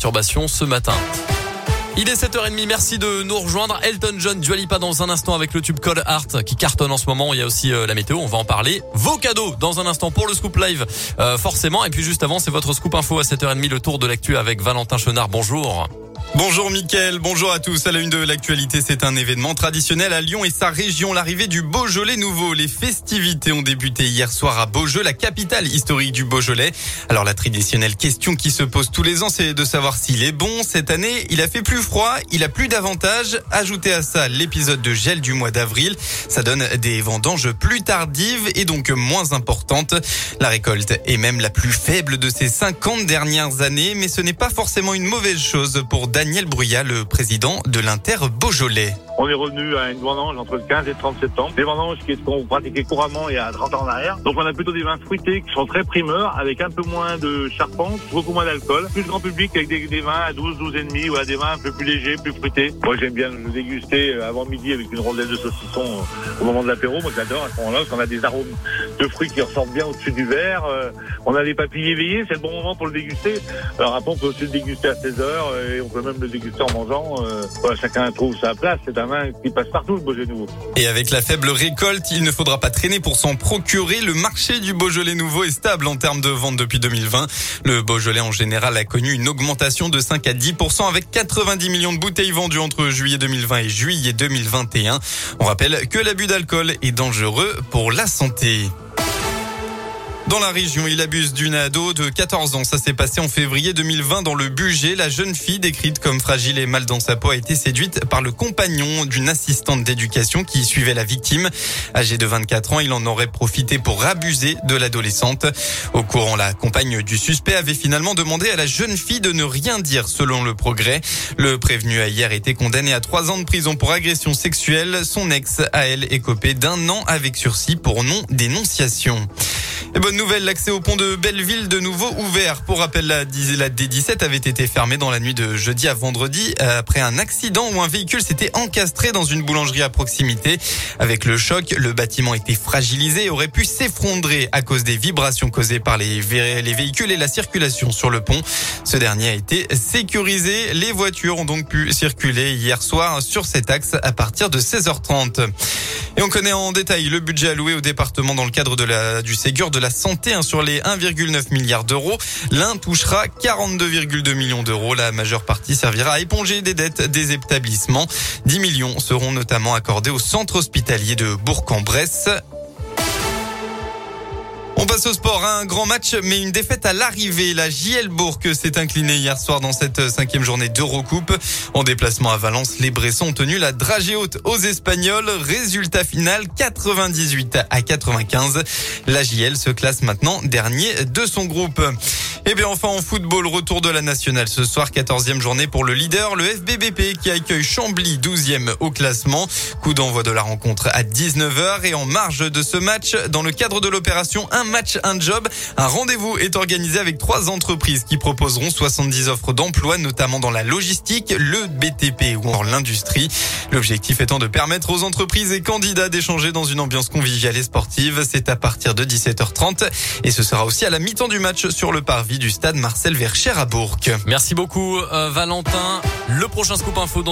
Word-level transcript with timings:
ce. 0.00 0.64
Il 1.96 2.08
est 2.08 2.14
7h30, 2.14 2.66
merci 2.66 2.98
de 2.98 3.22
nous 3.22 3.38
rejoindre. 3.38 3.78
Elton 3.82 4.14
John, 4.18 4.40
Dualipa 4.40 4.78
dans 4.78 5.02
un 5.02 5.10
instant 5.10 5.34
avec 5.34 5.52
le 5.52 5.60
tube 5.60 5.78
Call 5.80 6.02
Art 6.06 6.26
qui 6.46 6.56
cartonne 6.56 6.90
en 6.90 6.96
ce 6.96 7.06
moment. 7.06 7.34
Il 7.34 7.40
y 7.40 7.42
a 7.42 7.46
aussi 7.46 7.72
euh, 7.72 7.86
la 7.86 7.94
météo, 7.94 8.16
on 8.16 8.26
va 8.26 8.38
en 8.38 8.44
parler. 8.44 8.82
Vos 8.94 9.18
cadeaux 9.18 9.54
dans 9.60 9.80
un 9.80 9.86
instant 9.86 10.10
pour 10.10 10.26
le 10.26 10.34
scoop 10.34 10.56
live, 10.56 10.86
euh, 11.18 11.36
forcément. 11.36 11.84
Et 11.84 11.90
puis 11.90 12.02
juste 12.02 12.22
avant, 12.22 12.38
c'est 12.38 12.50
votre 12.50 12.72
scoop 12.72 12.94
info 12.94 13.18
à 13.18 13.22
7h30, 13.22 13.68
le 13.68 13.80
tour 13.80 13.98
de 13.98 14.06
l'actu 14.06 14.36
avec 14.36 14.62
Valentin 14.62 14.96
Chenard. 14.96 15.28
Bonjour. 15.28 15.88
Bonjour 16.36 16.70
Mickaël, 16.70 17.18
bonjour 17.18 17.52
à 17.52 17.58
tous. 17.58 17.88
À 17.88 17.92
la 17.92 17.98
une 17.98 18.08
de 18.08 18.16
l'actualité, 18.16 18.80
c'est 18.86 19.02
un 19.02 19.16
événement 19.16 19.54
traditionnel 19.54 20.12
à 20.12 20.20
Lyon 20.20 20.44
et 20.44 20.50
sa 20.50 20.70
région, 20.70 21.12
l'arrivée 21.12 21.48
du 21.48 21.60
Beaujolais 21.60 22.16
nouveau. 22.16 22.54
Les 22.54 22.68
festivités 22.68 23.50
ont 23.50 23.62
débuté 23.62 24.04
hier 24.04 24.30
soir 24.30 24.60
à 24.60 24.66
Beaujeu, 24.66 25.02
la 25.02 25.12
capitale 25.12 25.66
historique 25.66 26.12
du 26.12 26.24
Beaujolais. 26.24 26.70
Alors 27.08 27.24
la 27.24 27.34
traditionnelle 27.34 27.96
question 27.96 28.36
qui 28.36 28.52
se 28.52 28.62
pose 28.62 28.92
tous 28.92 29.02
les 29.02 29.24
ans, 29.24 29.28
c'est 29.28 29.54
de 29.54 29.64
savoir 29.64 29.96
s'il 29.96 30.22
est 30.22 30.32
bon. 30.32 30.62
Cette 30.62 30.90
année, 30.90 31.26
il 31.30 31.42
a 31.42 31.48
fait 31.48 31.62
plus 31.62 31.82
froid, 31.82 32.14
il 32.30 32.44
a 32.44 32.48
plus 32.48 32.68
d'avantages. 32.68 33.40
Ajoutez 33.50 33.92
à 33.92 34.02
ça 34.02 34.28
l'épisode 34.28 34.80
de 34.82 34.94
gel 34.94 35.20
du 35.20 35.32
mois 35.32 35.50
d'avril. 35.50 35.96
Ça 36.28 36.44
donne 36.44 36.64
des 36.80 37.02
vendanges 37.02 37.50
plus 37.52 37.82
tardives 37.82 38.50
et 38.54 38.64
donc 38.64 38.90
moins 38.90 39.32
importantes. 39.32 39.94
La 40.38 40.48
récolte 40.48 40.92
est 41.04 41.16
même 41.16 41.40
la 41.40 41.50
plus 41.50 41.72
faible 41.72 42.18
de 42.18 42.30
ces 42.30 42.48
50 42.48 43.04
dernières 43.06 43.62
années, 43.62 43.94
mais 43.96 44.08
ce 44.08 44.20
n'est 44.20 44.32
pas 44.32 44.50
forcément 44.50 44.94
une 44.94 45.06
mauvaise 45.06 45.40
chose 45.40 45.84
pour 45.90 46.06
Bruyat, 46.46 46.82
le 46.82 47.06
président 47.06 47.62
de 47.66 47.80
l'Inter 47.80 48.16
Beaujolais. 48.38 48.94
On 49.22 49.28
est 49.28 49.34
revenu 49.34 49.76
à 49.76 49.90
une 49.90 49.98
vendange 49.98 50.38
entre 50.38 50.54
le 50.54 50.62
15 50.62 50.86
et 50.86 50.92
le 50.92 50.96
30 50.96 51.20
septembre. 51.20 51.52
Des 51.54 51.62
vendanges 51.62 51.98
qui 52.06 52.16
qu'on 52.16 52.42
pratiquait 52.46 52.84
couramment 52.84 53.28
il 53.28 53.34
y 53.34 53.38
a 53.38 53.52
30 53.52 53.74
ans 53.74 53.82
en 53.82 53.86
arrière. 53.86 54.16
Donc 54.20 54.36
on 54.38 54.46
a 54.46 54.54
plutôt 54.54 54.72
des 54.72 54.82
vins 54.82 54.96
fruités 54.96 55.42
qui 55.42 55.52
sont 55.52 55.66
très 55.66 55.84
primeurs, 55.84 56.38
avec 56.38 56.62
un 56.62 56.70
peu 56.70 56.82
moins 56.88 57.18
de 57.18 57.50
charpente, 57.50 58.00
beaucoup 58.12 58.32
moins 58.32 58.46
d'alcool. 58.46 58.88
Plus 58.94 59.02
grand 59.02 59.20
public 59.20 59.50
avec 59.54 59.68
des, 59.68 60.00
vins 60.00 60.22
à 60.26 60.32
12, 60.32 60.56
12 60.56 60.76
et 60.76 60.84
demi, 60.84 61.08
voilà, 61.08 61.26
des 61.26 61.36
vins 61.36 61.52
un 61.52 61.58
peu 61.58 61.70
plus 61.70 61.84
légers, 61.84 62.16
plus 62.16 62.32
fruités. 62.32 62.72
Moi 62.82 62.96
j'aime 62.98 63.12
bien 63.12 63.28
le 63.28 63.50
déguster 63.50 64.14
euh, 64.14 64.26
avant 64.26 64.46
midi 64.46 64.72
avec 64.72 64.90
une 64.90 65.00
rondelle 65.00 65.28
de 65.28 65.36
saucisson 65.36 65.84
euh, 65.84 66.40
au 66.40 66.44
moment 66.46 66.62
de 66.62 66.68
l'apéro. 66.68 66.98
Moi 67.02 67.12
j'adore 67.14 67.44
à 67.44 67.50
ce 67.50 67.60
moment-là 67.60 67.80
parce 67.80 67.90
qu'on 67.90 68.00
a 68.00 68.06
des 68.06 68.24
arômes 68.24 68.56
de 68.98 69.06
fruits 69.08 69.28
qui 69.28 69.42
ressortent 69.42 69.74
bien 69.74 69.84
au-dessus 69.84 70.12
du 70.12 70.24
verre. 70.24 70.64
Euh, 70.64 70.92
on 71.26 71.34
a 71.34 71.44
des 71.44 71.52
papilles 71.52 71.90
éveillées, 71.90 72.24
c'est 72.26 72.36
le 72.36 72.40
bon 72.40 72.52
moment 72.52 72.74
pour 72.74 72.86
le 72.86 72.94
déguster. 72.94 73.34
Alors 73.78 73.96
après 73.96 74.12
on 74.12 74.16
peut 74.16 74.28
aussi 74.28 74.44
le 74.44 74.48
déguster 74.48 74.88
à 74.88 74.94
16 74.94 75.20
heures 75.20 75.52
et 75.58 75.82
on 75.82 75.90
peut 75.90 76.00
même 76.00 76.18
le 76.18 76.28
déguster 76.28 76.62
en 76.62 76.72
mangeant. 76.72 77.16
Voilà, 77.60 77.76
chacun 77.76 78.10
trouve 78.12 78.34
sa 78.38 78.54
place. 78.54 78.78
Et 80.76 80.86
avec 80.86 81.10
la 81.10 81.22
faible 81.22 81.50
récolte, 81.50 82.06
il 82.12 82.22
ne 82.22 82.30
faudra 82.30 82.60
pas 82.60 82.70
traîner 82.70 83.00
pour 83.00 83.16
s'en 83.16 83.36
procurer. 83.36 84.00
Le 84.00 84.14
marché 84.14 84.60
du 84.60 84.72
Beaujolais 84.72 85.14
nouveau 85.14 85.44
est 85.44 85.50
stable 85.50 85.86
en 85.86 85.96
termes 85.96 86.20
de 86.20 86.28
vente 86.28 86.56
depuis 86.56 86.78
2020. 86.78 87.26
Le 87.64 87.82
Beaujolais 87.82 88.20
en 88.20 88.32
général 88.32 88.76
a 88.76 88.84
connu 88.84 89.12
une 89.12 89.28
augmentation 89.28 89.88
de 89.88 89.98
5 89.98 90.26
à 90.26 90.32
10% 90.32 90.88
avec 90.88 91.10
90 91.10 91.70
millions 91.70 91.92
de 91.92 91.98
bouteilles 91.98 92.30
vendues 92.30 92.58
entre 92.58 92.88
juillet 92.88 93.18
2020 93.18 93.58
et 93.58 93.68
juillet 93.68 94.12
2021. 94.12 94.98
On 95.40 95.44
rappelle 95.44 95.88
que 95.88 95.98
l'abus 95.98 96.26
d'alcool 96.26 96.74
est 96.82 96.92
dangereux 96.92 97.54
pour 97.70 97.92
la 97.92 98.06
santé. 98.06 98.68
Dans 100.30 100.38
la 100.38 100.52
région, 100.52 100.86
il 100.86 101.00
abuse 101.00 101.32
d'une 101.32 101.56
ado 101.56 101.92
de 101.92 102.08
14 102.08 102.54
ans. 102.54 102.62
Ça 102.62 102.78
s'est 102.78 102.92
passé 102.92 103.20
en 103.20 103.26
février 103.26 103.72
2020 103.72 104.22
dans 104.22 104.36
le 104.36 104.48
budget. 104.48 104.94
La 104.94 105.08
jeune 105.08 105.34
fille, 105.34 105.58
décrite 105.58 105.98
comme 105.98 106.20
fragile 106.20 106.56
et 106.60 106.66
mal 106.66 106.86
dans 106.86 107.00
sa 107.00 107.16
peau, 107.16 107.30
a 107.30 107.36
été 107.36 107.56
séduite 107.56 108.04
par 108.04 108.22
le 108.22 108.30
compagnon 108.30 109.06
d'une 109.06 109.28
assistante 109.28 109.82
d'éducation 109.82 110.44
qui 110.44 110.64
suivait 110.64 110.94
la 110.94 111.02
victime. 111.02 111.50
Âgé 111.96 112.16
de 112.16 112.26
24 112.26 112.74
ans, 112.74 112.78
il 112.78 112.92
en 112.92 113.04
aurait 113.06 113.26
profité 113.26 113.80
pour 113.80 114.04
abuser 114.04 114.54
de 114.68 114.76
l'adolescente. 114.76 115.46
Au 115.94 116.04
courant, 116.04 116.36
la 116.36 116.54
compagne 116.54 117.02
du 117.02 117.18
suspect 117.18 117.56
avait 117.56 117.74
finalement 117.74 118.14
demandé 118.14 118.50
à 118.50 118.56
la 118.56 118.66
jeune 118.66 118.96
fille 118.96 119.20
de 119.20 119.32
ne 119.32 119.42
rien 119.42 119.80
dire 119.80 120.06
selon 120.06 120.44
le 120.44 120.54
progrès. 120.54 121.00
Le 121.38 121.58
prévenu 121.58 122.00
a 122.00 122.06
hier 122.06 122.30
été 122.30 122.54
condamné 122.54 122.92
à 122.92 123.00
trois 123.00 123.32
ans 123.32 123.38
de 123.38 123.44
prison 123.44 123.74
pour 123.74 123.90
agression 123.90 124.32
sexuelle. 124.32 125.00
Son 125.04 125.28
ex, 125.32 125.60
a 125.72 125.88
elle, 125.88 126.04
écopé 126.14 126.54
d'un 126.54 126.88
an 126.88 127.02
avec 127.08 127.36
sursis 127.36 127.74
pour 127.74 128.04
non-dénonciation. 128.04 129.28
Et 129.92 129.98
bonne 129.98 130.16
nouvelle, 130.16 130.44
l'accès 130.44 130.70
au 130.70 130.78
pont 130.78 130.94
de 130.94 131.16
Belleville 131.16 131.66
de 131.66 131.80
nouveau 131.80 132.08
ouvert. 132.18 132.62
Pour 132.62 132.78
rappel, 132.78 133.06
la, 133.06 133.24
D17 133.24 134.22
avait 134.22 134.36
été 134.36 134.68
fermée 134.68 134.98
dans 134.98 135.10
la 135.10 135.18
nuit 135.18 135.34
de 135.34 135.56
jeudi 135.56 135.88
à 135.88 135.94
vendredi 135.94 136.54
après 136.60 137.00
un 137.00 137.18
accident 137.18 137.66
où 137.72 137.82
un 137.82 137.88
véhicule 137.88 138.22
s'était 138.22 138.56
encastré 138.56 139.10
dans 139.10 139.24
une 139.24 139.42
boulangerie 139.42 139.82
à 139.82 139.88
proximité. 139.88 140.58
Avec 141.00 141.24
le 141.24 141.36
choc, 141.36 141.74
le 141.76 141.92
bâtiment 141.92 142.34
était 142.34 142.54
fragilisé 142.54 143.24
et 143.24 143.30
aurait 143.30 143.48
pu 143.48 143.64
s'effondrer 143.64 144.48
à 144.52 144.62
cause 144.62 144.84
des 144.84 144.96
vibrations 144.96 145.50
causées 145.50 145.80
par 145.80 145.98
les, 145.98 146.20
les 146.20 146.74
véhicules 146.74 147.10
et 147.10 147.16
la 147.16 147.28
circulation 147.28 147.90
sur 147.90 148.10
le 148.10 148.20
pont. 148.20 148.40
Ce 148.84 148.96
dernier 148.96 149.30
a 149.30 149.34
été 149.34 149.66
sécurisé. 149.74 150.72
Les 150.72 150.92
voitures 150.92 151.38
ont 151.38 151.44
donc 151.44 151.68
pu 151.68 151.92
circuler 151.92 152.54
hier 152.54 152.80
soir 152.80 153.22
sur 153.22 153.44
cet 153.44 153.70
axe 153.70 153.96
à 154.00 154.12
partir 154.12 154.50
de 154.50 154.60
16h30. 154.60 155.48
Et 156.16 156.22
on 156.22 156.28
connaît 156.28 156.52
en 156.52 156.72
détail 156.72 157.04
le 157.04 157.20
budget 157.20 157.50
alloué 157.50 157.74
au 157.74 157.80
département 157.80 158.34
dans 158.34 158.44
le 158.44 158.50
cadre 158.50 158.76
de 158.76 158.84
la, 158.84 159.22
du 159.22 159.34
Ségur 159.34 159.70
de 159.70 159.79
la 159.80 159.90
santé 159.90 160.34
hein, 160.34 160.42
sur 160.42 160.62
les 160.62 160.80
1,9 160.80 161.52
milliards 161.52 161.84
d'euros. 161.84 162.18
L'un 162.50 162.76
touchera 162.76 163.26
42,2 163.26 164.34
millions 164.34 164.62
d'euros. 164.62 164.94
La 164.94 165.10
majeure 165.12 165.44
partie 165.44 165.74
servira 165.74 166.12
à 166.12 166.20
éponger 166.20 166.62
des 166.62 166.74
dettes 166.74 167.02
des 167.02 167.32
établissements. 167.32 168.06
10 168.46 168.60
millions 168.60 169.00
seront 169.00 169.32
notamment 169.32 169.74
accordés 169.74 170.10
au 170.10 170.18
centre 170.18 170.56
hospitalier 170.56 171.16
de 171.16 171.34
Bourg-en-Bresse. 171.34 172.28
On 174.82 174.86
passe 174.86 175.04
au 175.04 175.12
sport, 175.12 175.44
un 175.44 175.66
grand 175.66 175.84
match, 175.84 176.14
mais 176.22 176.40
une 176.40 176.52
défaite 176.52 176.86
à 176.86 176.94
l'arrivée. 176.94 177.52
La 177.52 177.68
JL 177.68 178.08
Bourg 178.08 178.38
s'est 178.54 178.78
inclinée 178.78 179.16
hier 179.16 179.36
soir 179.36 179.60
dans 179.60 179.74
cette 179.74 180.08
cinquième 180.08 180.42
journée 180.42 180.70
d'Eurocoupe. 180.70 181.36
En 181.74 181.84
déplacement 181.84 182.32
à 182.32 182.38
Valence, 182.38 182.78
les 182.80 182.90
Bressons 182.90 183.26
ont 183.26 183.32
tenu 183.34 183.58
la 183.58 183.72
dragée 183.72 184.16
haute 184.16 184.38
aux 184.44 184.56
Espagnols. 184.56 185.28
Résultat 185.28 186.02
final 186.02 186.46
98 186.56 187.58
à 187.68 187.82
95. 187.82 188.64
La 189.06 189.22
JL 189.22 189.58
se 189.58 189.68
classe 189.68 190.00
maintenant 190.00 190.40
dernier 190.44 191.04
de 191.04 191.26
son 191.26 191.44
groupe. 191.44 191.82
Et 192.46 192.54
bien 192.54 192.68
enfin 192.68 192.88
en 192.88 193.02
football, 193.02 193.46
retour 193.46 193.82
de 193.82 193.90
la 193.90 194.00
nationale 194.00 194.48
ce 194.48 194.64
soir, 194.64 194.90
14e 194.90 195.40
journée 195.40 195.66
pour 195.66 195.84
le 195.84 195.92
leader, 195.92 196.36
le 196.36 196.44
FBBP 196.44 197.18
qui 197.22 197.30
accueille 197.30 197.62
Chambly, 197.62 198.18
12e 198.18 198.74
au 198.80 198.90
classement. 198.90 199.46
Coup 199.82 199.92
d'envoi 199.92 200.22
de 200.22 200.30
la 200.30 200.40
rencontre 200.40 200.88
à 200.92 201.02
19h 201.02 201.84
et 201.84 201.92
en 201.92 202.06
marge 202.06 202.50
de 202.50 202.62
ce 202.62 202.78
match, 202.78 203.14
dans 203.28 203.42
le 203.42 203.52
cadre 203.52 203.82
de 203.82 203.88
l'opération 203.88 204.48
Un 204.52 204.64
match, 204.70 204.98
un 205.04 205.20
job, 205.20 205.48
un 205.76 205.86
rendez-vous 205.86 206.38
est 206.38 206.56
organisé 206.56 206.98
avec 206.98 207.18
trois 207.18 207.50
entreprises 207.50 208.04
qui 208.04 208.16
proposeront 208.16 208.70
70 208.70 209.28
offres 209.28 209.52
d'emploi, 209.52 209.98
notamment 209.98 210.40
dans 210.40 210.50
la 210.50 210.62
logistique, 210.62 211.34
le 211.38 211.66
BTP 211.66 212.36
ou 212.42 212.48
en 212.48 212.62
l'industrie. 212.62 213.28
L'objectif 213.72 214.20
étant 214.20 214.38
de 214.38 214.46
permettre 214.46 214.90
aux 214.90 215.02
entreprises 215.02 215.52
et 215.52 215.60
candidats 215.60 216.08
d'échanger 216.08 216.52
dans 216.52 216.64
une 216.64 216.80
ambiance 216.80 217.08
conviviale 217.08 217.56
et 217.56 217.62
sportive. 217.62 218.24
C'est 218.28 218.48
à 218.48 218.56
partir 218.56 218.94
de 218.94 219.04
17h30 219.04 219.88
et 220.24 220.30
ce 220.30 220.42
sera 220.42 220.64
aussi 220.64 220.86
à 220.86 220.90
la 220.90 220.98
mi-temps 220.98 221.28
du 221.28 221.38
match 221.38 221.68
sur 221.68 221.92
le 221.92 222.02
parvis 222.02 222.38
du 222.38 222.50
stade 222.50 222.76
Marcel 222.76 223.14
Vercher 223.14 223.50
à 223.50 223.66
Bourg. 223.66 223.98
Merci 224.26 224.54
beaucoup 224.54 224.98
euh, 224.98 225.30
Valentin. 225.30 226.00
Le 226.28 226.48
prochain 226.48 226.76
scoop 226.76 226.96
info 226.96 227.22
dans 227.22 227.28